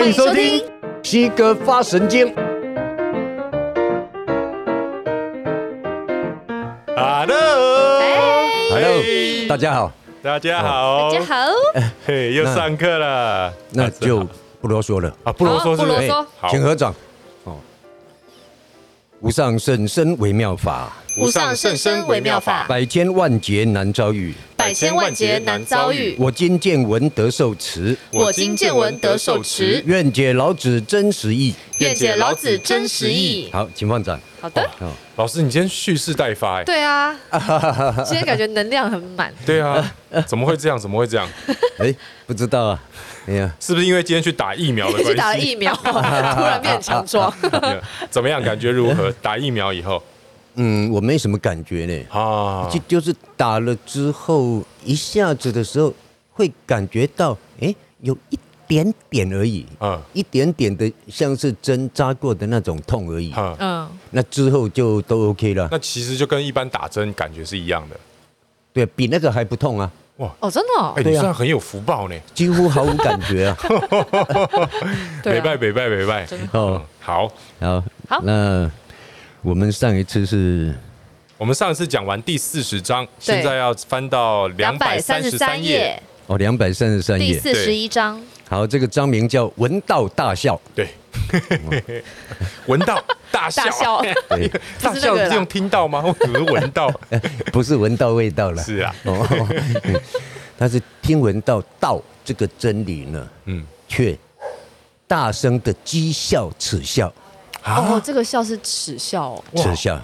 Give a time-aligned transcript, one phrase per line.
[0.00, 0.64] 欢迎收听
[1.02, 2.34] 西哥发神经。
[6.96, 7.36] Hello，Hello，
[9.46, 9.92] 大家好，
[10.22, 11.48] 大家好，大家好，
[12.06, 14.26] 嘿，又上课了，那就
[14.62, 15.14] 不啰嗦了。
[15.22, 16.94] 啊，不啰嗦，不啰嗦，请合掌。
[17.44, 17.58] 哦，
[19.20, 26.14] 无上甚深微妙法，无上甚深微妙法，百千万劫难遭遇，百千万劫难遭遇。
[26.18, 29.82] 我今见闻得受持，我今见闻得受持。
[29.86, 33.48] 愿解老子真实意，愿解老子真实意。
[33.50, 34.20] 好，请放展。
[34.40, 34.68] 好的。
[35.16, 36.64] 老师，你今天蓄势待发哎。
[36.64, 37.14] 对啊，
[38.04, 39.32] 今天感觉能量很满。
[39.46, 39.94] 对啊，
[40.26, 40.78] 怎么会这样？
[40.78, 41.26] 怎么会这样？
[41.78, 41.94] 哎，
[42.26, 42.82] 不知道啊。
[43.26, 45.08] 哎呀，是不是因为今天去打疫苗的关系？
[45.12, 47.32] 去打了疫苗，突然变强壮。
[48.10, 48.42] 怎么样？
[48.42, 49.10] 感觉如何？
[49.22, 50.02] 打疫苗以后？
[50.54, 52.18] 嗯，我没什么感觉呢。
[52.18, 55.92] 啊，就就是打了之后，一下子的时候
[56.32, 59.66] 会感觉到，哎，有一点点而已。
[59.80, 63.32] 嗯，一点点的，像是针扎过的那种痛而已。
[63.36, 65.68] 嗯，那之后就都 OK 了。
[65.70, 67.96] 那其实就跟一般打针感觉是一样的。
[68.72, 69.90] 对，比那个还不痛啊。
[70.16, 70.84] 哇哦，真的？
[70.96, 73.56] 哎，你算很有福报呢，几乎毫无感觉啊。
[75.24, 76.28] 北拜北拜北拜。
[76.52, 78.70] 哦，好，好，好，那。
[79.42, 80.74] 我们上一次是，
[81.38, 86.00] 我们上一次讲完第四十章，现在要翻到两百三十三页。
[86.26, 88.20] 哦，两百三十三页，第四十一章。
[88.46, 90.54] 好，这个章名叫《闻道大笑》。
[90.74, 90.88] 对，
[92.66, 93.02] 闻道
[93.32, 93.64] 大笑。
[93.64, 94.48] 大笑，对，
[94.80, 96.02] 大笑是用听到吗？
[96.02, 96.92] 为什么闻道？
[97.50, 98.62] 不是闻到味道了。
[98.62, 99.26] 是啊，哦
[100.58, 104.14] 他是听闻到道这个真理呢，嗯，却
[105.08, 107.10] 大声的讥笑耻笑。
[107.64, 110.00] 哦，这个笑是耻笑哦，耻笑，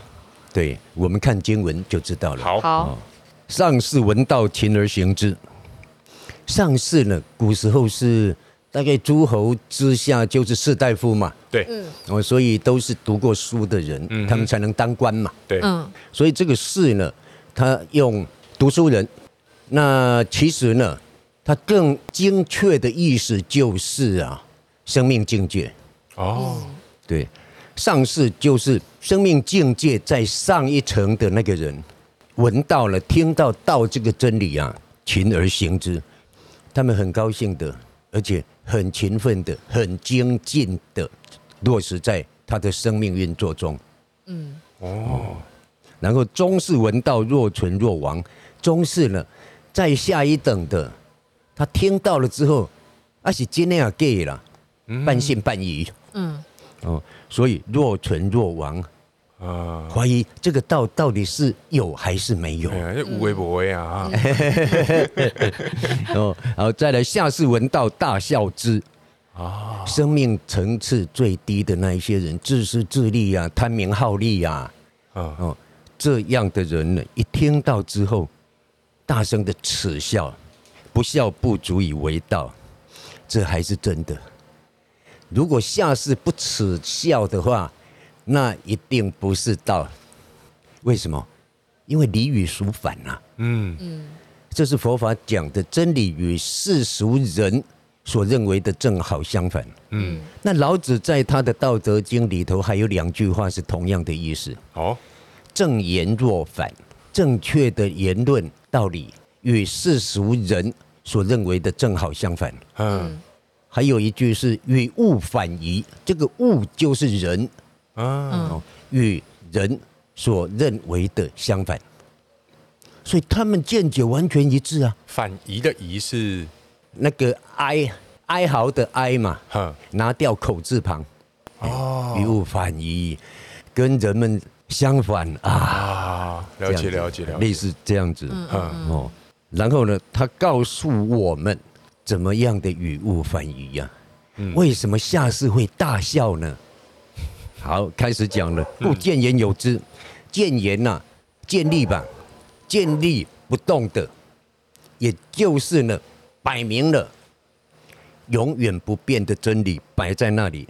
[0.53, 2.45] 对，我们看经文就知道了。
[2.45, 2.99] 好，好，
[3.49, 5.37] 上士闻道，勤而行之。
[6.47, 8.37] 上士呢，古时候是
[8.71, 17.13] 大概诸侯之下就是士大夫嘛，对，嗯，哦，所以都是读过书的人，嗯，他们才能当官嘛，对，嗯，所以这个士呢，
[17.55, 18.25] 他用
[18.59, 19.09] 读书人，
[19.71, 20.97] 那其实呢，
[21.43, 24.41] 他更精确的意思就是啊，
[24.85, 25.73] 生命境界，
[26.17, 26.63] 哦，
[27.07, 27.27] 对。
[27.77, 31.83] 上士就是生命境界在上一层的那个人，
[32.37, 36.03] 闻到了、听到道这个真理啊，勤而行之，
[36.73, 37.75] 他们很高兴的，
[38.11, 41.09] 而且很勤奋的、很精进的
[41.61, 43.79] 落实在他的生命运作中。
[44.25, 45.37] 嗯，哦，
[46.01, 48.23] 然后中士闻道，若存若亡。
[48.63, 49.25] 中士呢，
[49.73, 50.91] 在下一等的，
[51.55, 52.69] 他听到了之后，
[53.23, 54.43] 那是真的啊，给了，
[55.05, 55.87] 半信半疑。
[56.15, 56.43] 嗯。
[56.83, 58.83] 哦，所以若存若亡，
[59.39, 62.71] 啊，怀疑这个道到底是有还是没有？
[63.07, 64.11] 无为不为啊！
[66.15, 68.83] 哦，然后再来下士闻道，大笑之。
[69.35, 74.71] 啊，生命层次最低的那一些人，自私自利啊，贪名好利呀，
[75.13, 75.57] 啊，哦，
[75.99, 78.27] 这样的人呢，一听到之后，
[79.05, 80.35] 大声的耻笑，
[80.91, 82.51] 不笑不足以为道，
[83.29, 84.17] 这还是真的。
[85.29, 87.71] 如果下士不耻笑的话，
[88.25, 89.89] 那一定不是道。
[90.83, 91.27] 为什么？
[91.87, 93.19] 因为理与俗反呐。
[93.37, 94.09] 嗯嗯，
[94.51, 97.63] 这是佛法讲的真理与世俗人
[98.05, 99.67] 所认为的正好相反。
[99.91, 104.57] 嗯，那老子在他的《道德经》里头还有两句话是同样的意思。
[104.75, 104.97] 哦，
[105.53, 106.73] 正言若反，
[107.13, 109.13] 正确的言论道理
[109.43, 110.73] 与世俗人
[111.05, 112.55] 所认为的正好相反。
[112.79, 113.19] 嗯。
[113.77, 117.47] 还有一句是与物反移，这个物就是人。
[117.95, 119.23] 啊，与
[119.53, 119.79] 人
[120.15, 121.79] 所认为的相反，
[123.05, 124.97] 所以他们见解完全一致啊。
[125.07, 126.47] 反移的移是？
[126.93, 127.87] 那个哀
[128.25, 129.39] 哀嚎的哀嘛，
[129.91, 131.05] 拿掉口字旁，
[131.59, 133.19] 哦，与物反移，
[133.75, 135.31] 跟人们相反。
[135.43, 136.49] 啊。
[136.61, 139.11] 了解了解了解，类似这样子，哦，
[139.51, 141.59] 然后呢，他告诉我们。
[142.07, 143.91] 怎么样的语误反宜呀？
[144.55, 146.57] 为什么下士会大笑呢？
[147.61, 148.65] 好，开始讲了。
[148.79, 149.81] 故见言有之，
[150.31, 151.03] 见言呐，
[151.47, 152.05] 建立吧，
[152.69, 154.09] 建立不动的，
[154.99, 156.01] 也就是呢，
[156.43, 157.11] 摆明了
[158.29, 160.69] 永远不变的真理摆在那里。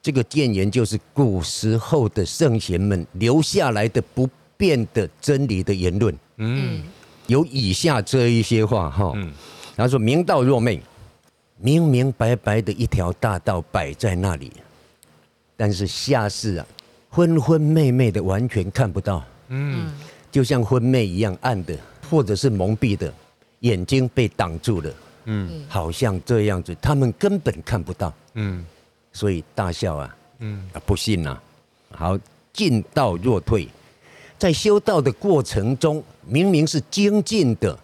[0.00, 6.16] 这个谏言就是古时候的圣贤们留下来的不变的真理的言论。
[6.38, 6.82] 嗯，
[7.26, 9.12] 有以下这一些话哈。
[9.80, 10.78] 他说：“明道若昧，
[11.56, 14.52] 明明白白的一条大道摆在那里，
[15.56, 16.66] 但是下士啊，
[17.08, 19.24] 昏昏昧昧的，完全看不到。
[19.48, 19.90] 嗯，
[20.30, 21.74] 就像昏昧一样暗的，
[22.10, 23.10] 或者是蒙蔽的，
[23.60, 24.92] 眼睛被挡住了。
[25.24, 28.62] 嗯，好像这样子，他们根本看不到，嗯，
[29.14, 30.68] 所以大笑啊，嗯。
[30.74, 31.40] 啊，不信呐，
[31.90, 32.18] 好，
[32.52, 33.66] 进道若退，
[34.36, 37.78] 在修道的过程中，明明是精进的，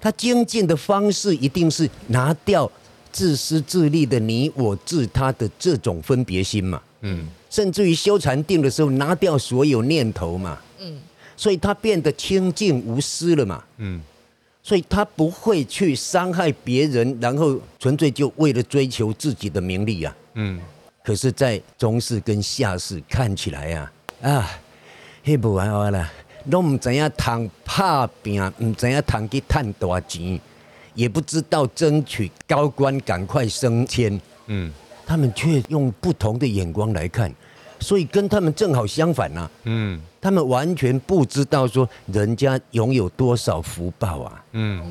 [0.00, 2.70] 他精进的方式一定是拿掉
[3.10, 10.98] 自私自利的你我自他的这种分别心嘛，嗯，甚至于修禅定的时候，拿掉所有念头嘛，嗯，
[11.36, 14.00] 所以他变得清净无私了嘛，嗯。
[14.62, 20.16] 所以他不会去伤害别人，然后纯粹就为了追求自己的名利啊。
[20.34, 20.60] 嗯。
[21.04, 24.50] 可是，在中世跟下世看起来啊，啊，
[25.22, 26.10] 黑不玩完了，
[26.50, 30.40] 都不知道谈打拼，不知道谈去赚大钱，
[30.94, 34.20] 也不知道争取高官赶快升迁。
[34.46, 34.72] 嗯。
[35.08, 37.32] 他们却用不同的眼光来看。
[37.78, 44.82] 所以跟他们正好相反呐，嗯，他们完全不知道说人家拥有多少福报啊，嗯，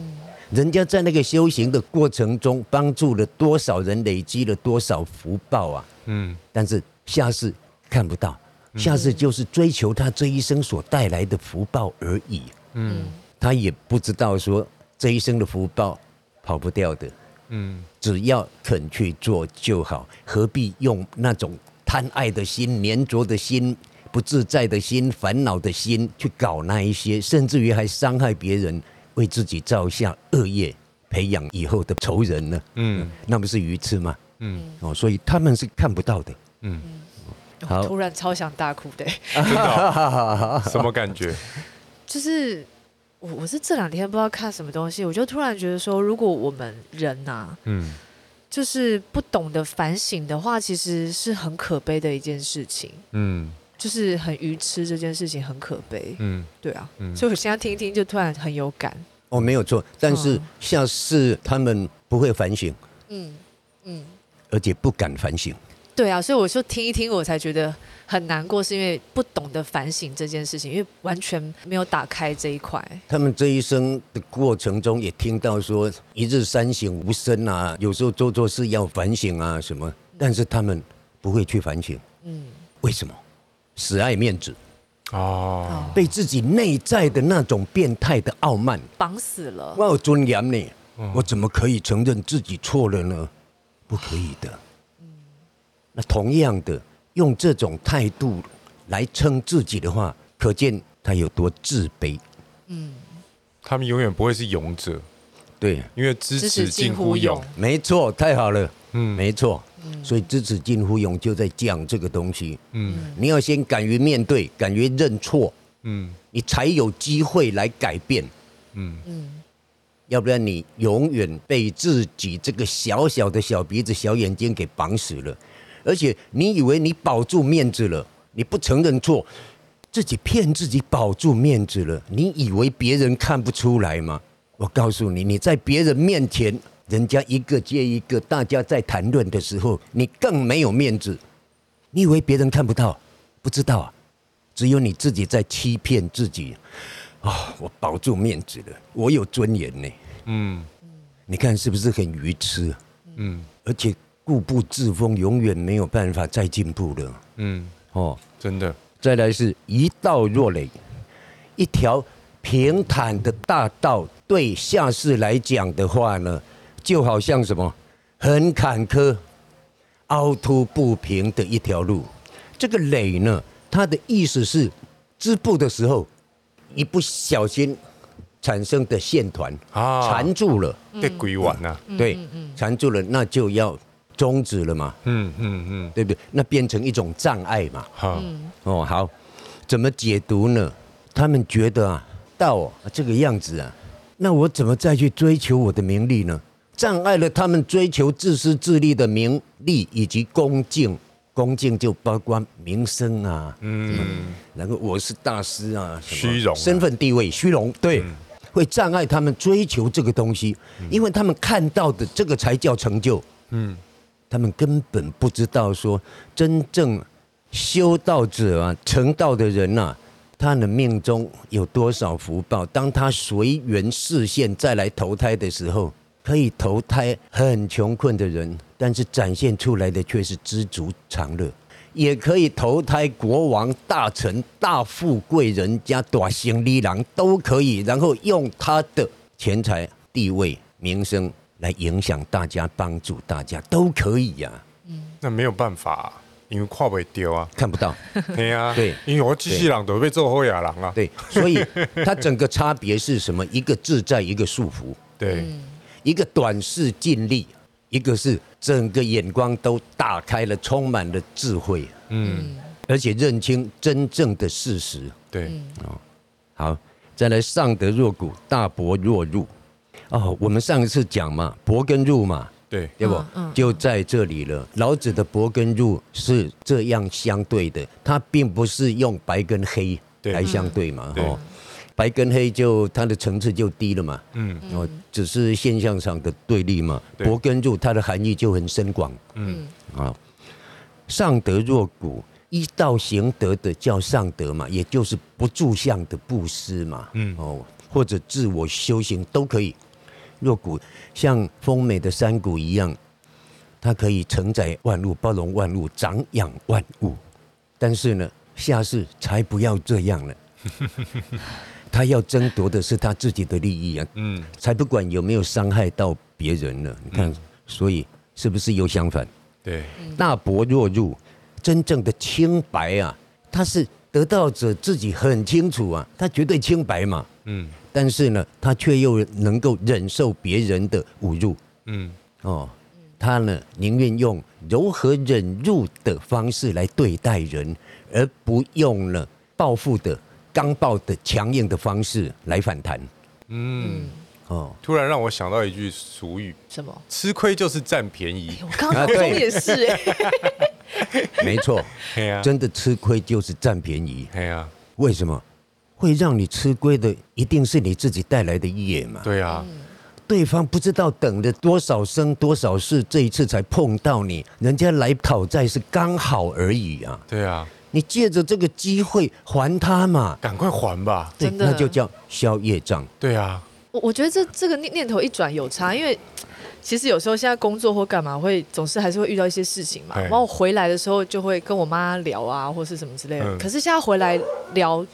[0.52, 7.52] 人家在那个修行的过程中帮助了多少人，累积了多少福报啊，嗯，但是下世
[7.90, 8.38] 看不到，
[8.76, 12.42] 下次就是追求他这一生所带来的福报而已，
[12.74, 13.06] 嗯，
[13.40, 14.66] 他也不知道说
[14.98, 16.00] 这一生的福报
[16.44, 17.10] 跑不掉的，
[17.50, 21.58] 嗯，只要肯去做就好，何必用那种。
[21.88, 23.78] 贪爱的心、粘着的心、
[24.12, 28.82] 不自在的心、烦恼的心，去搞那一些，甚至于还伤害别人，
[29.14, 30.76] 为自己造下恶业，
[31.12, 32.62] 培养以后的仇人呢？
[32.74, 34.18] 嗯，那不是愚痴吗？
[34.40, 36.34] 嗯，哦，所以他们是看不到的。
[36.62, 36.82] 嗯，
[37.62, 40.62] 好，突然超想大哭的， 真的？
[40.72, 41.34] 什么感觉？
[42.06, 42.66] 就是
[43.20, 47.94] 我，我是这两天不知道看什么东西，我就突然觉得说，如果我们人呐、啊，嗯。
[48.48, 52.90] 就是不懂得反省的话，其实是很可悲的一件事情。
[53.12, 56.16] 嗯，就是很愚痴，这件事情很可悲。
[56.20, 56.88] 嗯，对啊。
[57.00, 58.96] 嗯，所以我现在听一听，就突然很有感。
[59.28, 62.74] 哦，没有错，但是像是他们不会反省。
[63.10, 63.36] 嗯
[63.84, 64.06] 嗯，
[64.52, 65.54] 而且不敢反省。
[65.96, 67.74] 对啊，所以我就听一听，我才觉得。
[68.08, 72.80] 很难过，是因为不懂得反省这件事情，因为完全没有打开这一块。
[73.08, 80.80] 他们这一生的过程中，也听到说“一日三省吾身”啊，有时候做错事要反省啊什么，但是他们
[81.20, 82.00] 不会去反省。
[82.26, 82.44] 嗯，
[82.82, 83.14] 为什么？
[83.76, 84.54] 死爱面子
[85.12, 89.74] 哦，被自己内在的那种变态的傲慢绑死了。
[89.76, 90.64] 我有尊严呢，
[91.16, 93.28] 我怎么可以承认自己错了呢？
[93.88, 94.60] 不可以的。
[95.96, 96.82] 嗯，那同样的。
[97.16, 98.44] 用这种态度
[98.90, 102.20] 来称自己的话，可见他有多自卑。
[102.68, 102.94] 嗯，
[103.64, 105.02] 他们永远不会是勇者，
[105.58, 107.42] 对，因为知耻近乎勇。
[107.56, 108.70] 没错，太好了。
[108.92, 109.64] 嗯，没错。
[110.04, 112.60] 所以知耻近乎勇就在讲这个东西。
[112.74, 115.54] 嗯，你要先敢于面对，敢于认错。
[115.84, 118.26] 嗯，你才有机会来改变。
[118.74, 119.32] 嗯嗯，
[120.10, 125.38] 要不然你永远被自己这个小小的小鼻子、小眼睛给绑死了。
[125.86, 129.24] 而且你以为你保住面子了，你不承认错，
[129.92, 132.02] 自己骗自己保住面子了。
[132.10, 134.20] 你以为别人看不出来吗？
[134.58, 141.16] 我告诉你，你在别人面前，人家一个接一个，大家在谈论的时候，你更没有面子。
[141.92, 143.00] 你以为别人看不到？
[143.44, 143.94] 不知道啊，
[144.56, 146.58] 只有你自己在欺骗自己。
[147.22, 149.90] 啊、哦，我保住面子了，我有尊严呢。
[150.26, 150.64] 嗯，
[151.28, 152.76] 你看是不是很愚痴？
[153.18, 153.96] 嗯，而且。
[154.26, 157.22] 固步自封，永远没有办法再进步了。
[157.36, 158.76] 嗯，哦，真的。
[159.00, 160.68] 再来是一道若垒，
[161.56, 162.04] 一条
[162.42, 166.42] 平坦的大道，对下士来讲的话呢，
[166.84, 167.72] 就好像什么
[168.18, 169.16] 很坎坷、
[170.08, 172.04] 凹凸不平的一条路。
[172.58, 174.72] 这个垒呢，它的意思是
[175.20, 176.08] 织布的时候
[176.74, 177.78] 一不小心
[178.42, 181.80] 产生的线团啊，缠住了，被鬼玩了。
[181.96, 182.18] 对，
[182.56, 183.78] 缠住了，那就要。
[184.16, 184.94] 终止了嘛？
[185.04, 186.18] 嗯嗯嗯，对不对？
[186.32, 187.86] 那变成一种障碍嘛？
[187.94, 188.22] 好
[188.64, 189.10] 哦，好，
[189.68, 190.72] 怎么解读呢？
[191.14, 192.06] 他们觉得啊，
[192.38, 193.74] 道啊这个样子啊，
[194.18, 196.40] 那我怎么再去追求我的名利呢？
[196.76, 200.98] 障碍了他们追求自私自利的名利以及恭敬，
[201.34, 203.98] 恭敬就包括名声啊，嗯，
[204.54, 208.04] 然后我是大师啊，虚荣、身份地位、虚荣，对，
[208.52, 210.56] 会障碍他们追求这个东西，
[210.90, 213.76] 因为他们看到的这个才叫成就，嗯。
[214.36, 216.00] 他们根本不知道说，
[216.36, 217.02] 真正
[217.52, 219.98] 修道者啊，成道的人呐、啊，
[220.38, 222.66] 他的命中有多少福报？
[222.66, 231.48] 当他随缘示现再来投胎的时候，可以投胎很穷困的人，但是展现出来的却是知足常乐；
[231.94, 241.32] 也可以投胎国王、大臣、大富贵人家、大行李郎都可以，然后用他的钱财、地位、名声。
[241.60, 244.64] 来影响大家、帮助大家都可以呀、啊。
[244.88, 246.14] 嗯，那没有办法、啊，
[246.50, 247.96] 因为跨不丢啊，看不到。
[248.36, 250.92] 对啊，对，因为我机器人都被做后亚人啊。
[250.94, 251.66] 对，所以
[252.06, 253.46] 它整个差别是什么？
[253.48, 254.94] 一个自在，一个束缚。
[255.18, 255.46] 对，
[256.04, 257.48] 一个短视尽力，
[257.90, 261.88] 一个是整个眼光都打开了，充满了智慧。
[262.10, 262.58] 嗯，
[262.88, 265.10] 而且认清真正的事实。
[265.32, 265.48] 对，
[265.84, 265.98] 哦，
[266.54, 266.78] 好，
[267.16, 269.48] 再来上德若谷，大伯若入。
[270.10, 273.24] 哦，我们上一次讲嘛，伯跟入嘛，对，对不？
[273.54, 274.68] 就在这里了。
[274.76, 281.14] 老子的伯跟入是这样相对的，它并不是用白跟黑来相对嘛。
[281.18, 281.40] 哦，
[281.96, 284.22] 白跟黑就它的层次就低了嘛。
[284.34, 287.02] 嗯，哦，只是现象上的对立嘛。
[287.18, 289.12] 伯跟入它的含义就很深广。
[289.34, 290.14] 嗯，啊，
[291.08, 297.10] 上德若谷，依道行德的叫上德嘛，也就是不住相的布施嘛。
[297.14, 299.76] 嗯，哦，或者自我修行都可以。
[300.46, 300.80] 若谷
[301.16, 302.96] 像丰美的山谷一样，
[303.82, 307.16] 它可以承载万物，包容万物，长养万物。
[307.80, 310.34] 但是呢，下士才不要这样呢。
[311.92, 316.96] 他要争夺的是他自己的利益啊，嗯，才不管有没有伤害到别人呢。
[317.04, 317.34] 你看，
[317.66, 319.28] 所以是不是又相反？
[319.64, 319.84] 对，
[320.16, 321.18] 大伯若入，
[321.62, 323.18] 真正的清白啊，
[323.52, 327.68] 他是得道者自己很清楚啊，他绝对清白嘛，嗯。
[327.96, 332.12] 但是呢，他却又能够忍受别人的侮辱，嗯，
[332.42, 332.70] 哦，
[333.18, 337.74] 他呢宁愿用柔和忍辱的方式来对待人，
[338.14, 339.26] 而不用了
[339.56, 340.20] 报复的
[340.52, 343.00] 刚暴的强硬的方式来反弹。
[343.48, 344.10] 嗯，
[344.50, 347.02] 哦，突然让我想到一句俗语，什么？
[347.08, 348.58] 吃亏就是占便宜。
[348.62, 350.00] 我刚刚说也是哎，
[351.46, 351.82] 没错，
[352.44, 354.28] 真的吃亏就是占便宜。
[354.34, 355.42] 对啊，为什么？
[355.96, 359.22] 会让你吃亏的，一定是你自己带来的业嘛？
[359.24, 359.66] 对啊，
[360.28, 367.18] 对方不知道等了多少生多少世，这一次才碰到你，人家来讨债是刚好而已啊。
[367.28, 371.34] 对啊，你借着这个机会还他嘛，赶快还吧。
[371.38, 373.06] 对，那就叫消业障。
[373.18, 373.62] 对啊，
[373.92, 376.18] 我我觉得这这个念念头一转有差，因为
[376.82, 380.20] 其实有时候现在工作或干嘛会总是还是会遇到一些事情嘛。
[380.20, 383.58] 然后我回来的时候就会跟我妈聊啊，或是什么之类的。
[383.58, 384.38] 可是现在回来
[384.74, 385.06] 聊。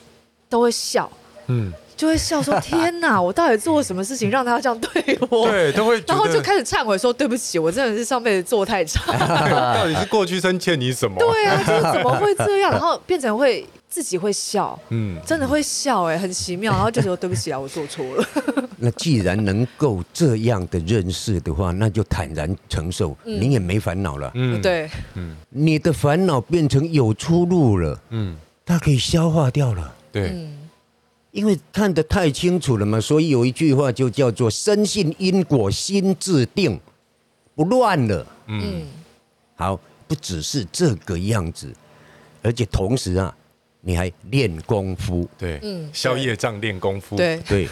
[0.52, 1.10] 都会笑，
[1.48, 9.14] 嗯，就会笑说：“天哪，我到底做了什么事情让他这样对我？” 对，都会，然后就开始忏悔说：“对不起，我真的是上辈子做太差。
[9.74, 11.18] ”到底是过去生欠你什么？
[11.18, 12.70] 对啊，就是怎么会这样？
[12.72, 16.74] 然后变成会自己会笑，嗯，真的会笑，哎，很奇妙。
[16.74, 18.26] 然后就说：“对不起啊，我做错了。”
[18.84, 24.30] 那既然能够这样的认识的话，那就坦然承受，你也没烦恼了。
[24.34, 29.94] 嗯，对，嗯，你的烦恼变成有出路了，嗯，它可以消化掉了。
[30.12, 30.48] 对，
[31.32, 36.80] 因为看得太清楚了嘛，所以有一句话就叫做“深信因果，心自定，
[37.56, 38.28] 不乱了”。
[38.48, 38.84] 嗯，
[39.56, 41.74] 好，不只是这个样子，
[42.42, 43.34] 而且同时啊，
[43.80, 45.26] 你还练功夫。
[45.38, 47.16] 对，嗯，消业障练功夫。
[47.16, 47.68] 对 对，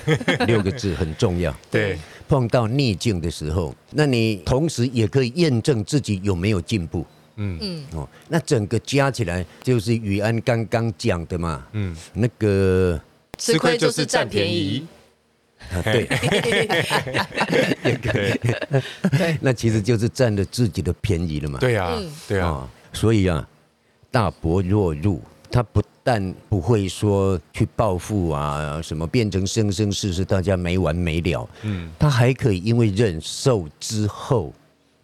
[0.48, 1.54] 六个字很重要。
[1.70, 7.06] 对，碰到逆境的时候，那你同时也可以验证自己有没有进步。
[7.42, 11.66] 嗯嗯哦，那整个加起来就是宇安刚刚讲的嘛。
[11.72, 13.00] 嗯，那个
[13.38, 14.86] 吃亏就是占便宜。
[15.72, 16.06] 啊，对。
[19.18, 19.38] 对。
[19.40, 21.60] 那其实就是占了自己的便宜了嘛。
[21.60, 22.70] 对啊，对啊。
[22.92, 23.48] 所以啊，
[24.12, 31.50] 大伯若入，他不但不会说去报复啊，什么变成生生世世大家没完没了。
[31.62, 34.54] 嗯，他还可以因为忍受之后。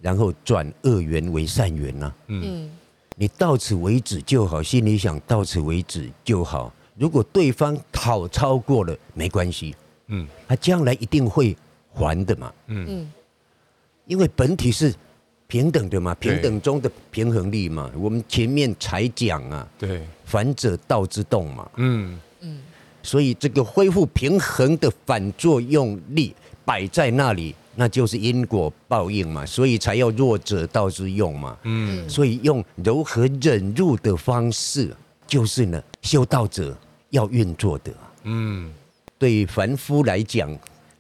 [0.05, 2.69] 然后转恶缘为善缘呐，嗯，
[3.15, 6.71] 你到此为止就好，心里想到此为止就好。
[6.95, 9.75] 如果对方讨超过了，没关系，
[10.09, 11.57] 嗯，他将来一定会
[11.91, 13.09] 还的嘛，嗯，
[14.05, 14.93] 因为本体是
[15.47, 17.89] 平等的嘛，平等中的平衡力嘛。
[17.97, 22.19] 我们前面才讲啊，对，反者道之动嘛，嗯。
[22.41, 22.61] 嗯，
[23.01, 27.55] 所以这个恢复平衡的反作用力摆在那里。
[27.75, 31.57] 那就是因果报应嘛，所以才要弱者道之用嘛。
[31.63, 34.95] 嗯，所以用柔和忍辱的方式，
[35.27, 36.77] 就是呢，修道者
[37.09, 37.91] 要运作的。
[38.23, 38.71] 嗯，
[39.19, 40.57] 对凡夫来讲，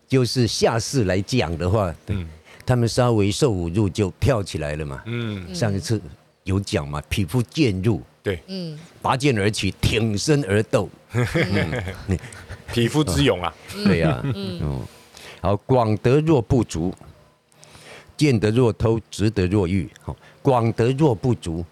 [0.07, 2.27] 就是下士来讲的话，嗯，
[2.65, 5.01] 他们稍微受侮辱就跳起来了嘛。
[5.05, 6.01] 嗯，上一次
[6.43, 10.89] 有讲嘛，匹夫见辱，对，嗯，拔剑而起，挺身而斗，
[12.73, 13.53] 匹夫之勇啊。
[13.85, 14.81] 对呀，嗯。
[15.45, 16.91] 好，广德若不足，
[18.17, 19.87] 见得若偷，执得若愚。
[20.01, 21.63] 好，广德若不足，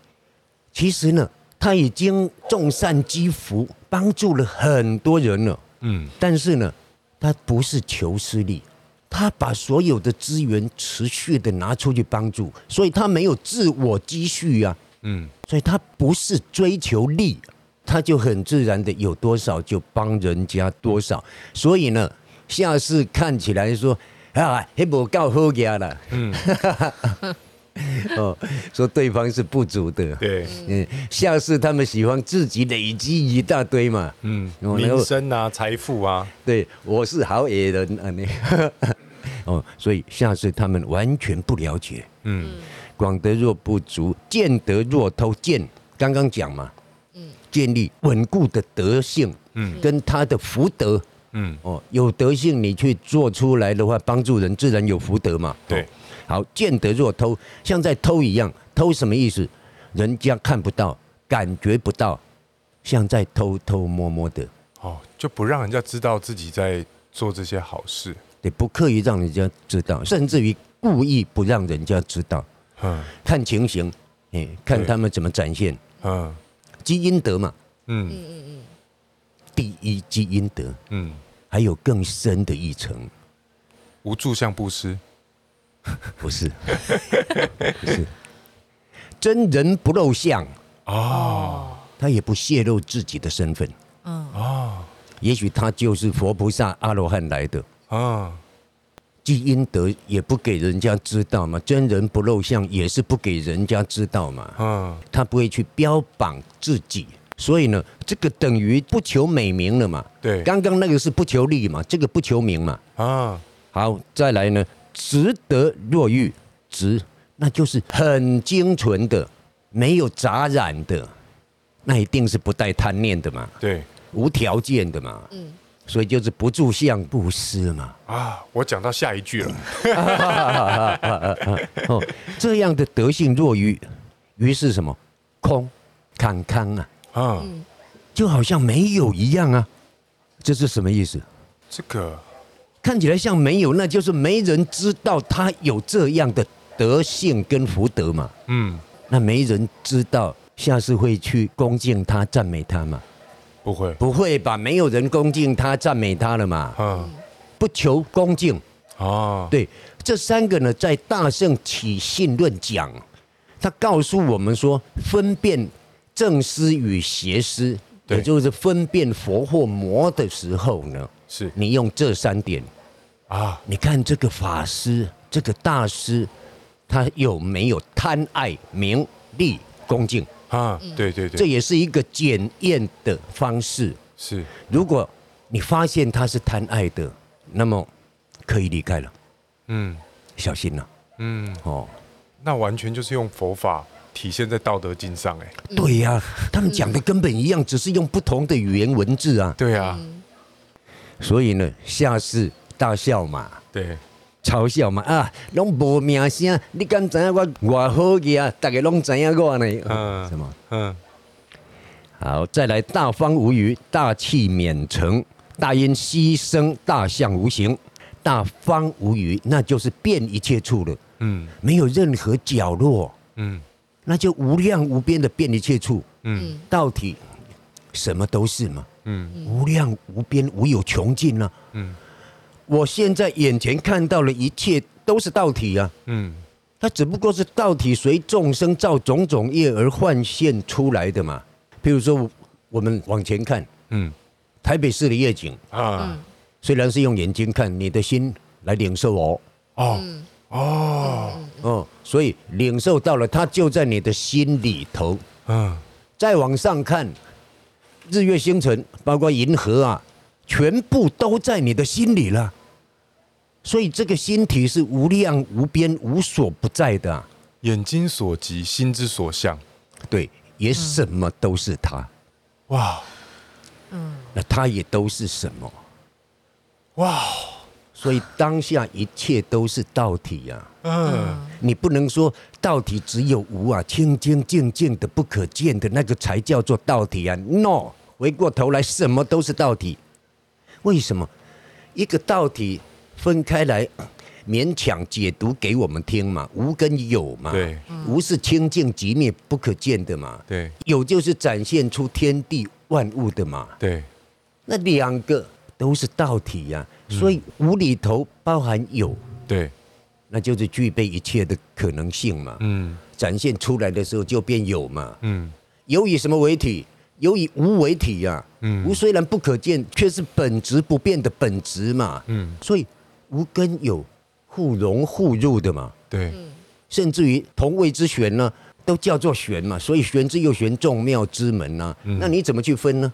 [0.72, 1.28] 其实呢，
[1.58, 5.60] 他已经众善积福，帮助了很多人了。
[5.80, 6.72] 嗯，但是呢，
[7.20, 8.62] 他不是求私利，
[9.10, 17.40] 他他把所有的资源持续的拿出去帮助，所以他没有自我积蓄啊，嗯，所以他不是追求利，
[17.86, 22.12] 他就很自然的有多少就帮人家多少，所以呢，
[22.54, 23.98] 下士看起来说
[24.34, 26.34] 啊，还不够好家了，嗯。
[28.16, 28.38] 哦，
[28.72, 38.28] 说对方是不足的，对，嗯，下士他们喜欢自己累积一大堆嘛，嗯，名声啊，财富啊，对，我是好野人啊，你，
[39.46, 42.52] 哦，所以下士他们完全不了解，嗯，
[42.96, 45.68] 广德若不足，见德若偷，见
[45.98, 46.72] 刚刚讲嘛，
[47.16, 51.02] 嗯，建立稳固的德性，嗯，跟他的福德，
[51.34, 55.88] 嗯，哦，有德性你去做出来的话，帮助人自然有福德嘛，对。
[56.26, 59.48] 好，见得若偷，像在偷一样，偷什么意思？
[59.94, 60.98] 人家看不到，
[61.28, 62.20] 感觉不到，
[62.84, 64.48] 像在偷偷摸摸的。
[64.82, 68.16] 哦，就不让人家知道自己在做这些好事。
[68.42, 72.44] 对，不刻意让人家知道，甚至于故意不让人家知道。
[72.82, 73.92] 嗯，看情形，
[74.32, 75.78] 哎，看他们怎么展现。
[76.04, 76.34] 嗯，
[76.84, 77.54] 积阴德嘛。
[77.88, 78.62] 嗯嗯嗯嗯。
[79.56, 80.64] 第一积阴德。
[80.90, 81.12] 嗯，
[81.54, 83.08] 还有更深的一层，
[84.02, 84.98] 无住相布施。
[86.18, 86.50] 不是，
[87.80, 88.04] 不是，
[89.20, 90.44] 真人不露相。
[90.86, 93.70] 哦，他也不泄露自己的身份，
[94.06, 94.28] 嗯。
[94.34, 94.84] 哦，
[95.20, 97.64] 也许他就是佛菩萨阿罗汉来的。
[97.90, 98.34] 啊，
[99.24, 107.06] 积阴德也不给人家知道嘛，真人不露相也是不给人家知道嘛，嗯，他不会去标榜自己，
[107.38, 113.40] 所以呢，这个等于不求美名了嘛，对，刚刚那个是不求利嘛，这个不求名嘛，啊，
[113.72, 114.64] 好，再来呢。
[114.96, 116.32] 值得若玉，
[116.70, 117.02] 值
[117.38, 119.28] 那就是很精纯的，
[119.72, 121.10] 没有杂染的，
[121.84, 123.50] 那一定是不带贪念的嘛。
[123.60, 125.20] 对，无条件的嘛。
[125.32, 125.52] 嗯，
[125.88, 127.96] 所以就是不住相布施嘛。
[128.06, 129.56] 啊，我讲到下一句了。
[131.90, 132.00] 哦，
[132.38, 133.82] 这样的德性若愚，
[134.36, 134.96] 愚是什么？
[135.40, 135.68] 空，
[136.18, 136.88] 康康啊。
[137.14, 137.44] 啊，
[138.14, 139.68] 就好像没有一样啊。
[140.42, 141.22] 这是什么意思？
[141.70, 142.20] 这个。
[142.82, 146.46] 看起来像没有，那就是没人知道他有这样的
[146.78, 148.30] 德性跟福德嘛。
[148.48, 153.02] 嗯，那没人知道，下次会去恭敬他、赞美他吗？
[153.64, 154.58] 不会，不会吧？
[154.58, 156.74] 没有人恭敬他、赞美他了嘛。
[156.78, 157.10] 嗯，
[157.58, 158.60] 不求恭敬。
[158.98, 159.66] 哦，对，
[160.04, 162.92] 这三个呢，在《大圣起信论》讲，
[163.62, 165.66] 他告诉我们说，分辨
[166.16, 171.10] 正师与邪师，也就是分辨佛或魔的时候呢。
[171.28, 172.64] 是你用这三点
[173.28, 173.60] 啊？
[173.66, 176.28] 你看这个法师，这个大师，
[176.88, 179.06] 他有没有贪爱名
[179.38, 180.80] 利恭敬啊？
[180.96, 183.96] 对对对，这也是一个检验的方式。
[184.16, 185.10] 是，如果
[185.48, 187.12] 你发现他是贪爱的，
[187.52, 187.88] 那么
[188.46, 189.12] 可以离开了。
[189.68, 189.98] 嗯，
[190.38, 190.88] 小心了。
[191.18, 191.88] 嗯，哦，
[192.44, 196.22] 那完全就是用佛法体现在《道德经》上，哎，对呀，
[196.52, 199.54] 他们讲的根本一样，只是用不同的语言文字啊。
[199.58, 199.98] 对呀。
[201.20, 203.98] 所以呢，下士大笑嘛，对，
[204.44, 208.52] 嘲笑嘛啊，拢无名声，你敢知影我我好个啊？
[208.60, 209.66] 大家拢知影我呢？
[209.86, 210.54] 嗯，什么？
[210.72, 210.96] 嗯，
[212.20, 215.24] 好，再来大方无余，大器免成，
[215.58, 217.78] 大音希声，大象无形，
[218.22, 220.98] 大方无余，那就是遍一切处了。
[221.20, 223.14] 嗯，没有任何角落。
[223.36, 223.62] 嗯，
[224.04, 226.04] 那就无量无边的遍一切处。
[226.24, 227.16] 嗯，道体
[227.94, 228.86] 什么都是嘛。
[229.06, 231.52] 嗯，无量无边，无有穷尽呢。
[231.74, 231.94] 嗯，
[232.66, 235.92] 我现在眼前看到的一切都是道体啊。
[236.06, 236.34] 嗯，
[236.80, 241.44] 它只不过是道体随众生造种种业而幻现出来的嘛。
[241.84, 242.30] 譬如说，
[242.70, 244.12] 我们往前看，嗯，
[244.62, 246.18] 台北市的夜景啊，
[246.62, 249.42] 虽然是用眼睛看，你的心来领受哦。
[249.76, 250.02] 哦，
[250.54, 255.18] 哦，哦，所以领受到了，它就在你的心里头。
[255.48, 255.76] 嗯，
[256.18, 257.12] 再往上看。
[258.12, 260.02] 日月星辰，包括银河啊，
[260.46, 262.54] 全部都在你的心里了。
[263.64, 267.28] 所以这个心体是无量无边、无所不在的啊。
[267.62, 269.58] 眼睛所及，心之所向，
[270.10, 272.08] 对，也什么都是它。
[272.68, 273.02] 哇，
[273.90, 275.74] 嗯，那它也都是什么？
[276.96, 277.24] 哇，
[278.04, 280.68] 所以当下一切都是道体呀。
[280.82, 287.34] 嗯，你不能说道体只有无啊，清清净净的不可见的那个才叫做道体啊。
[287.48, 289.98] No，回过头来什么都是道体。
[290.82, 291.28] 为什么？
[291.94, 292.82] 一个道体
[293.16, 293.88] 分开来
[294.46, 296.50] 勉强解读给我们听嘛？
[296.54, 297.54] 无跟有嘛？
[297.54, 300.42] 对，无是清净极灭不可见的嘛？
[300.46, 303.70] 对，有就是展现出天地万物的嘛？
[303.80, 304.04] 对，
[304.66, 305.48] 那两个
[305.84, 307.12] 都是道体呀、啊。
[307.14, 309.14] 所以无里头包含有，
[309.46, 309.70] 对，
[310.30, 312.56] 那就是具备一切的可能性嘛。
[312.62, 315.14] 嗯，展现出来的时候就变有嘛。
[315.24, 315.52] 嗯，
[315.88, 316.86] 有以什么为体？
[317.20, 318.46] 有以无为体呀、啊。
[318.62, 322.24] 嗯，无虽然不可见，却是本质不变的本质嘛。
[322.28, 322.88] 嗯，所以
[323.32, 324.06] 无跟有
[324.48, 325.92] 互融互入的嘛。
[326.10, 326.32] 对，
[326.88, 328.50] 甚至于同谓之玄呢，
[328.86, 329.78] 都叫做玄嘛。
[329.78, 331.98] 所以玄之又玄，众妙之门呐、啊。
[332.22, 333.12] 那你怎么去分呢？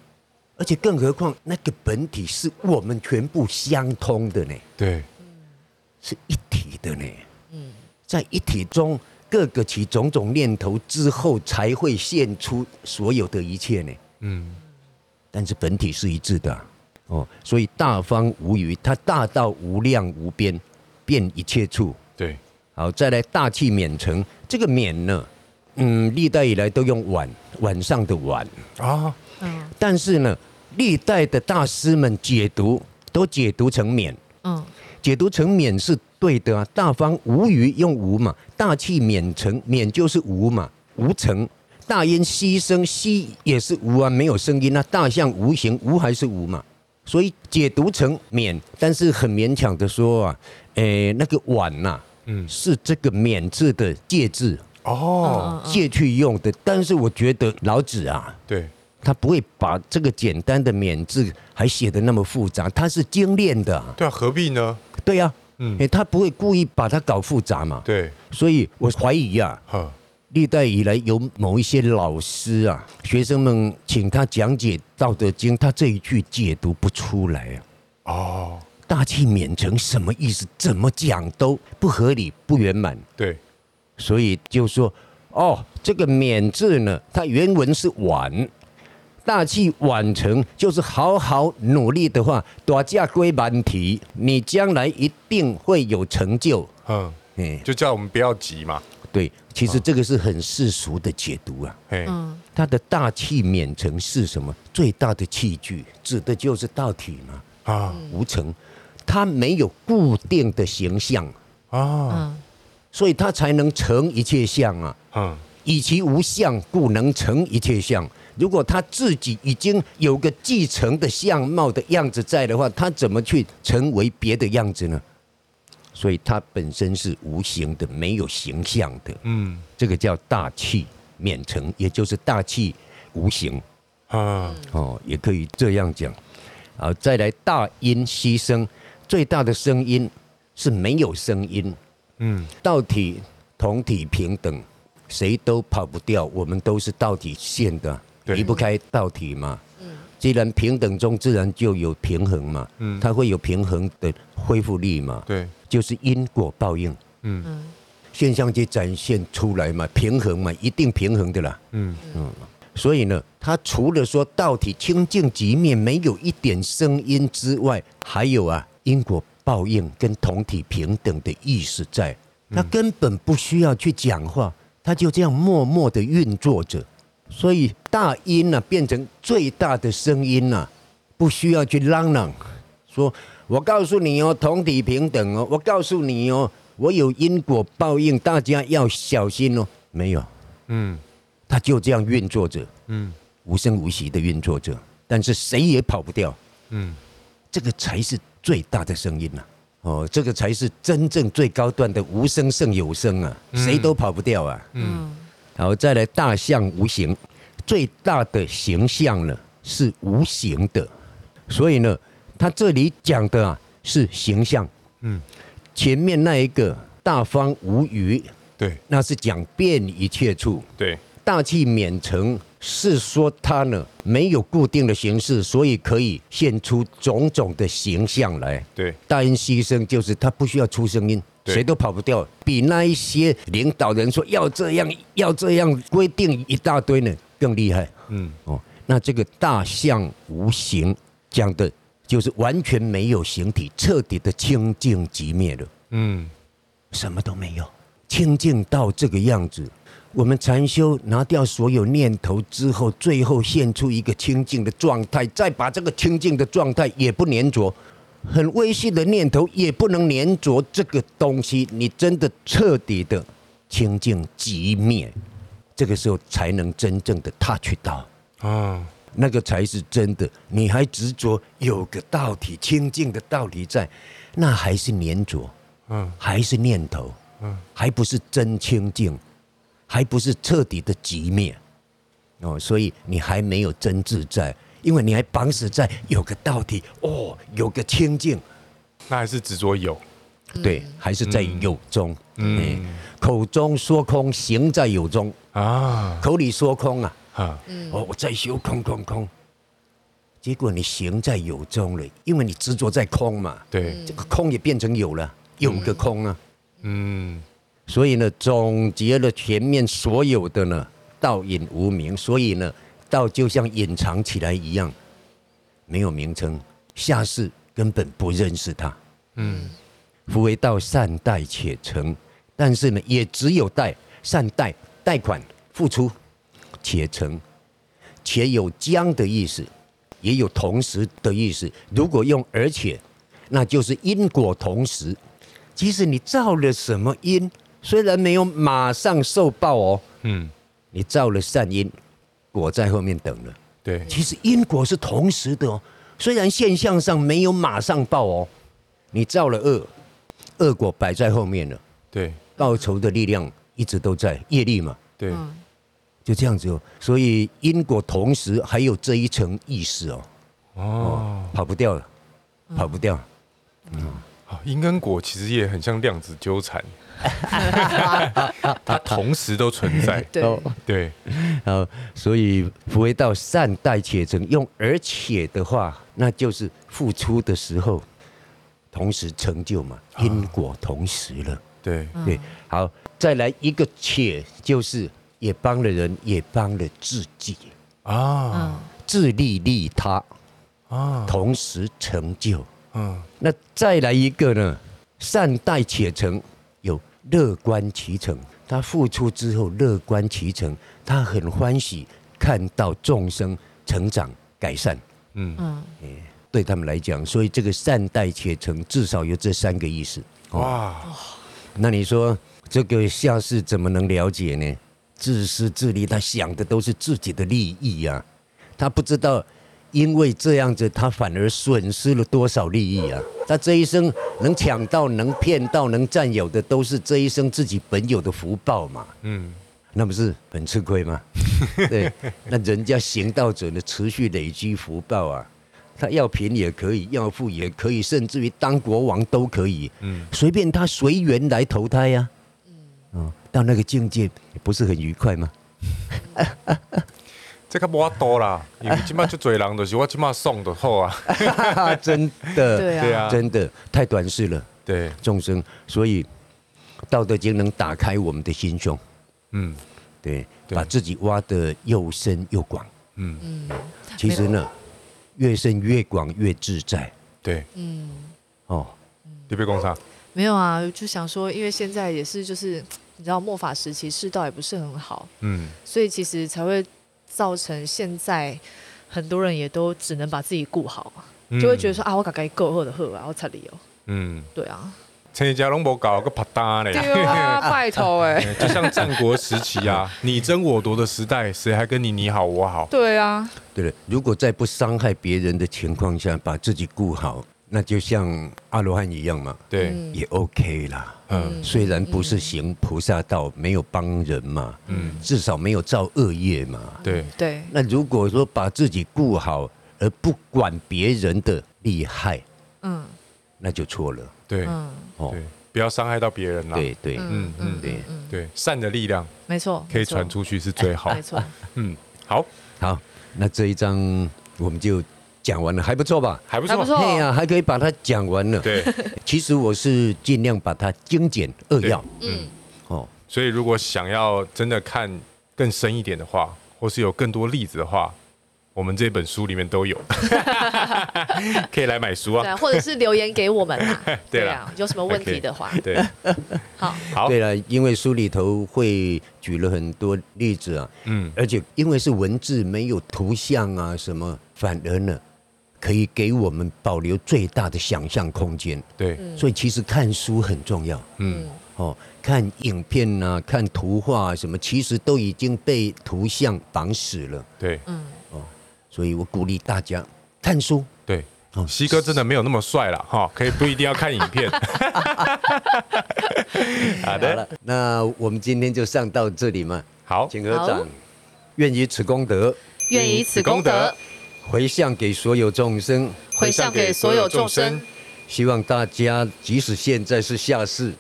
[0.60, 4.54] 而且更何况那个本体是我们全部相通的呢？
[4.78, 5.02] 对，
[6.02, 7.06] 是一体的呢。
[7.52, 7.72] 嗯，
[8.06, 13.92] 在一体中，各个起种种念头之后，才会现出所有的一切呢。
[14.20, 14.56] 嗯。
[15.32, 16.60] 但是本体是一致的，
[17.06, 20.60] 哦，所以大方无余，它大到无量无边，
[21.06, 21.96] 遍一切处。
[22.18, 22.36] 对，
[22.74, 25.24] 好，再来大气免成，这个免呢，
[25.76, 28.44] 嗯，历代以来都用晚，晚上的晚
[28.80, 30.36] 啊，嗯，但是呢，
[30.76, 34.64] 历代的大师们解读都解读成免，嗯，
[35.02, 41.48] 解读成免是对的啊，大方无余用无嘛，大气免成，免就是无嘛，无成。
[41.88, 44.84] 大音希声，希也是无啊，没有声音啊。
[44.92, 46.64] 大象无形，无还是无嘛？
[47.04, 50.40] 所以解读成免，但是很勉强的说啊，
[50.76, 56.54] 诶、欸，那个晚呐、啊，嗯，是这个免字的借字哦，借去用的。
[56.64, 58.70] 但是我觉得老子啊，对，
[59.02, 63.84] 他不会把这个简单的免字还写得那么复杂，他是精炼的。
[63.96, 64.78] 对啊，何必呢？
[65.04, 67.82] 对呀、啊，嗯，诶，他不会故意把它搞复杂嘛。
[67.86, 69.92] 对，所以我怀疑呀、啊。
[70.34, 77.60] 历代以来有某一些老师啊，学生们请他讲解《道德经》，他这一句解读不出来
[78.04, 78.14] 啊。
[78.14, 80.46] 哦，大器免成什么意思？
[80.56, 82.96] 怎么讲都不合理、不圆满。
[83.18, 83.36] 对，
[83.98, 84.94] 所以就说
[85.32, 88.32] 哦，这个“免”字呢，它原文是“晚”，
[89.30, 96.68] 大器晚成就是好好努力的话，大家归满题，你将来一定会有成就。
[96.88, 98.82] 嗯，嗯，就叫我们不要急嘛。
[99.12, 101.78] 对，其实这个是很世俗的解读啊。
[101.90, 104.52] 嗯，他的大器免成是什么？
[104.74, 107.72] 最大的器具指的就是道体嘛。
[107.72, 108.52] 啊，无成，
[109.06, 111.32] 它没有固定的形象
[111.70, 112.36] 啊，
[112.92, 114.96] 所以它才能成一切相啊。
[115.14, 115.38] 嗯，
[115.70, 118.04] 以其无相，故能成一切相。
[118.36, 125.00] 如果他自己已经有个继承的相貌的样子在的话，他怎么去成为别的样子呢？
[125.94, 129.16] 所以它本身是无形的，没有形象的。
[129.22, 132.74] 嗯，这个叫大气免成，也就是大气
[133.14, 133.62] 无形
[134.08, 134.52] 啊。
[134.72, 136.12] 哦，也可以这样讲。
[136.78, 138.68] 好，再来大音希声，
[139.08, 140.10] 最大的声音
[140.56, 141.72] 是没有声音。
[142.18, 143.22] 嗯，道体
[143.56, 144.60] 同体平等，
[145.10, 149.60] 谁都跑不掉，我们都是道体现的，离不开道体嘛。
[150.18, 157.64] 既然平等中自然就有平衡嘛，嗯，它会有平衡的恢复力嘛，对，就是因果报应，嗯，
[158.12, 161.96] 现象就展现出来嘛，平衡嘛，一定平衡的啦，嗯。
[162.16, 162.30] 嗯，
[162.76, 172.14] 所以呢，它除了说道体清净极灭没有一点声音之外，还有啊因果报应跟同体平等的意识在，
[172.52, 174.54] 它根本不需要去讲话，
[174.90, 176.84] 它就这样默默的运作着。
[177.30, 180.68] 所以大音呢、啊，变成最大的声音啊，
[181.16, 182.34] 不需要去嚷嚷，
[182.92, 183.14] 说
[183.46, 189.68] 我告诉你哦，同体平等哦，我告诉你哦，我有因果报应，大家要小心哦。
[189.92, 190.26] 没有，
[190.70, 190.98] 嗯，
[191.48, 194.76] 他就这样运作着，嗯，无声无息的运作着，
[195.06, 196.36] 但是谁也跑不掉，
[196.70, 196.96] 嗯，
[197.52, 199.48] 这个才是最大的声音呐、啊，
[199.82, 204.86] 哦，这个才是真正最高端的无声胜有声啊，谁都跑不掉啊，嗯。
[204.86, 205.16] 嗯
[205.58, 207.14] 好，再来大象无形，
[207.68, 210.88] 最大的形象呢是无形的，
[211.50, 211.98] 所以呢，
[212.38, 214.66] 他这里讲的啊是形象，
[215.02, 215.20] 嗯，
[215.76, 218.24] 前面那一个大方无余，
[218.58, 231.22] 对，那是讲遍一切处，对，大器免成是说它呢没有固定的形式，所以可以现出种种的形象来，对，大音希声就是它不需要出声音。
[231.46, 237.90] 谁都跑不掉，比那一些领导人说要这样要这样规定一大堆呢更厉害。
[238.10, 240.96] 嗯哦，那这个大象无形
[241.28, 241.72] 讲的
[242.06, 245.68] 就是完全没有形体，彻底的清净寂灭了。
[245.90, 246.30] 嗯，
[246.92, 247.66] 什么都没有，
[248.08, 249.68] 清净到这个样子。
[250.14, 257.74] 我们禅修拿掉所有念头之后，最后现出一个清净的状态，再把这个清净的状态也不粘着。
[258.28, 263.24] 很微细的念头也不能粘着这个东西，你真的彻底的
[263.70, 265.12] 清净寂灭，
[265.76, 268.06] 这个时候才能真正的 touch 到
[268.40, 270.30] 啊，那个才是真的。
[270.50, 273.88] 你还执着有个道体清净的道理在，
[274.36, 275.50] 那还是粘着，
[275.88, 279.18] 嗯，还是念头，嗯，还不是真清净，
[279.92, 281.58] 还不是彻底的寂灭，
[282.42, 288.40] 哦，所以你还没有真自在，因为你还绑死在有个道体，哦，有个清净，
[289.08, 290.00] 那还是执着有，
[290.62, 292.86] 对，还是在有中，嗯，
[293.20, 295.34] 口中说空，行在有中。
[295.54, 297.16] 啊，口里说空啊。
[297.34, 297.58] 啊，
[297.92, 299.28] 哦，我在修空空空，
[300.42, 303.58] 结果你行在有中了，因为你执着在空嘛。
[303.70, 306.38] 对，这个空也变成有了，有个空啊。
[306.82, 307.42] 嗯，
[307.90, 310.88] 所以呢，总结了前面所有的呢，
[311.20, 312.72] 道隐无名，所以呢，
[313.10, 314.94] 道就像隐藏起来一样，
[315.88, 316.60] 没有名称，
[316.94, 318.96] 下士根本不认识它。
[319.38, 319.68] 嗯，
[320.28, 322.16] 夫为道善待且成，
[322.56, 324.72] 但是呢，也只有贷善贷
[325.04, 325.42] 贷款
[325.74, 326.12] 付出。
[326.84, 327.42] 且成，
[328.24, 329.66] 且有将的意思，
[330.22, 331.70] 也有同时的意思。
[331.90, 333.00] 如果用而且，
[333.50, 335.18] 那就是因果同时。
[335.74, 337.50] 即使你造了什么因，
[337.82, 340.50] 虽然没有马上受报哦，嗯，
[340.92, 341.90] 你造了善因，
[342.52, 343.54] 果在后面等了。
[343.84, 345.82] 对，其实因果是同时的哦，
[346.18, 348.48] 虽然现象上没有马上报哦，
[349.12, 349.86] 你造了恶，
[350.58, 351.80] 恶果摆在后面了。
[352.12, 354.98] 对，报仇的力量一直都在，业力嘛。
[355.18, 355.34] 对。
[356.22, 360.22] 就这样子哦，所以因果同时还有这一层意识哦，
[360.76, 362.08] 哦，跑不掉了，
[362.76, 363.20] 跑不掉，
[363.94, 364.12] 嗯，
[364.46, 366.84] 好因跟果其实也很像量子纠缠，
[368.86, 371.12] 它同时都存在， 对对，
[371.66, 378.02] 好，所以不为道善待且成，用而且的话，那就是付出的时候
[378.92, 385.10] 同时成就嘛，因果同时了，对对，好，再来一个且就是。
[385.40, 387.56] 也帮了人，也帮了自己
[388.04, 388.78] 啊！
[389.08, 390.22] 自利利他
[390.90, 392.62] 啊，同时成就。
[392.94, 394.78] 嗯，那再来一个呢？
[395.18, 396.42] 善待且成，
[396.82, 397.00] 有
[397.32, 398.38] 乐观其成。
[398.68, 404.96] 他付出之后乐观其成，他很欢喜看到众生成长改善。
[405.34, 406.16] 嗯嗯，
[406.52, 410.22] 对他们来讲，所以这个善待且成，至少有这三个意思。
[410.52, 410.96] 哇！
[411.76, 412.38] 那你说
[412.68, 414.78] 这个下士怎么能了解呢？
[415.16, 418.26] 自私自利，他想的都是自己的利益呀、啊，
[418.78, 419.44] 他不知道，
[419.92, 423.22] 因为这样子，他反而损失了多少利益啊！
[423.48, 429.06] 他这一生能抢到、能骗到、能占有的，都是这一生自己本有的福报嘛。
[429.24, 429.54] 嗯，
[429.94, 431.20] 那不是很吃亏吗？
[431.90, 432.12] 对，
[432.48, 435.46] 那人家行道者呢，持续累积福报啊，
[435.98, 439.92] 他要贫也可以，要富也可以，甚至于当国王都可以。
[440.02, 442.30] 嗯，随便他随缘来投胎呀、
[443.14, 443.14] 啊。
[443.14, 443.34] 嗯。
[443.52, 444.30] 到那个境界
[444.62, 445.52] 不是很愉快吗？
[447.70, 451.16] 这个不多啦， 因为今麦就嘴狼的，是我今麦送的好啊，
[452.02, 455.12] 真的，对啊，真的太短视了，对。
[455.22, 456.24] 众生，所以
[457.10, 458.98] 《道德经》能打开我们的心胸，
[459.52, 459.76] 嗯，
[460.22, 463.38] 对，把自己挖得又深又广，嗯。
[463.44, 463.70] 嗯，
[464.18, 464.68] 其实呢，
[465.38, 467.12] 越深越广越自在，
[467.44, 468.10] 对，嗯，
[468.66, 468.88] 哦，
[469.48, 469.96] 你别讲啥？
[470.34, 472.84] 没有啊，就想说，因为现在也是就是。
[473.22, 476.82] 你知道末法时期世道也不是很好，嗯，所以其实才会
[477.30, 478.58] 造成现在
[479.08, 481.12] 很多人也都只能把自己顾好，
[481.62, 484.92] 就会觉得说啊，我赶紧够喝的喝啊，我才理由，嗯，对啊，
[485.34, 492.88] 陈家龙博搞个啪嗒嘞，对啊， 拜托哎， 就像战国时期啊， 你争我夺的时代，谁还跟你你好我好？
[492.92, 497.44] 对啊，对了，如果在不伤害别人的情况下，把自己顾好。
[497.72, 501.16] 那就像阿罗汉一样嘛，对，也 OK 啦。
[501.28, 506.80] 嗯，虽然不是行菩萨道，没有帮人嘛，嗯，至少没有造恶业嘛。
[507.04, 507.24] 对。
[507.38, 507.62] 对。
[507.70, 512.42] 那如果说把自己顾好，而不管别人的利害，
[512.82, 513.06] 嗯，
[513.60, 514.24] 那就错了。
[514.48, 514.66] 对，
[515.18, 515.36] 哦，
[515.72, 516.76] 不要伤害到别人啦。
[516.76, 518.00] 对对，嗯嗯对。
[518.32, 521.14] 对，善的力量，没错，可以传出去是最好。
[521.14, 521.44] 没错，
[521.76, 522.44] 嗯，好，
[522.80, 523.00] 好，
[523.38, 524.28] 那这一章
[524.58, 525.04] 我们就。
[525.50, 526.40] 讲完了还不错吧？
[526.46, 528.60] 还不错，对呀，还可以把它讲完了。
[528.60, 528.84] 对，
[529.26, 532.06] 其实我是尽量把它精简扼要。
[532.22, 532.48] 嗯，
[532.88, 535.10] 哦，所以如果想要真的看
[535.56, 538.14] 更深一点的话，或是有更多例子的话，
[538.76, 540.00] 我们这本书里面都有，
[541.74, 542.44] 可以来买书啊。
[542.44, 544.02] 对，或者是留言给我们啊。
[544.30, 546.00] 对啊，有什么问题的话，对，
[546.78, 547.28] 好，好。
[547.28, 555.20] 对了，因为书里头会举了很多例子啊，嗯，而且因为是文字，没有图像啊什么，反而呢。
[555.80, 558.82] 可以给我们保留最大的想象空间。
[558.98, 561.02] 对，所以其实看书很重要。
[561.18, 567.46] 嗯，哦，看影片呐、啊，看图画啊什么，其实都已经被图像绑死了。
[567.58, 568.42] 对，嗯，哦，
[568.90, 570.06] 所以我鼓励大家
[570.42, 570.84] 看书。
[571.06, 571.66] 对，哦。
[571.68, 574.50] 西哥真的没有那么帅了哈，可以不一定要看影片。
[577.04, 577.48] 好的。
[577.50, 579.82] 好，那我们今天就上到这里嘛。
[580.04, 580.86] 好，请合掌，
[581.56, 582.54] 愿以此功德，
[582.90, 583.94] 愿以此功德
[584.52, 587.80] 回向给所有众生，回向给所有众生。
[588.28, 590.92] 希望大家即使现在是下士，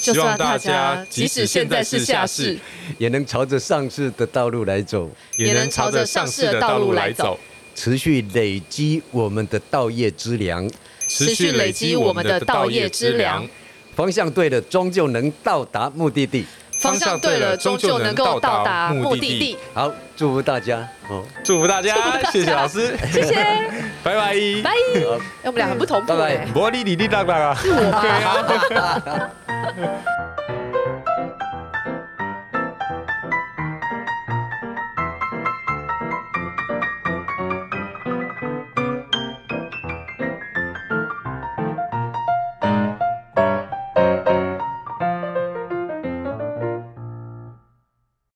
[0.00, 2.58] 希望大家即使现在是下士，
[2.98, 7.38] 也能朝着上世的道路来走，也能朝着上世的道路来走，
[7.74, 10.68] 持续累积我们的道业之粮，
[11.08, 13.48] 持续累积我们的道业之粮。
[13.94, 16.44] 方向对了，终究能到达目的地。
[16.78, 19.58] 方向对了，终究能够到达目的地。
[19.74, 21.94] 好，祝福大家，哦，祝福大家，
[22.30, 23.34] 谢谢老师，谢谢，
[24.04, 24.70] 拜拜，拜。
[24.70, 24.70] 拜，
[25.44, 26.46] 我们两个不同步，拜拜。
[26.54, 29.30] 玻璃里里当当啊，是我吗？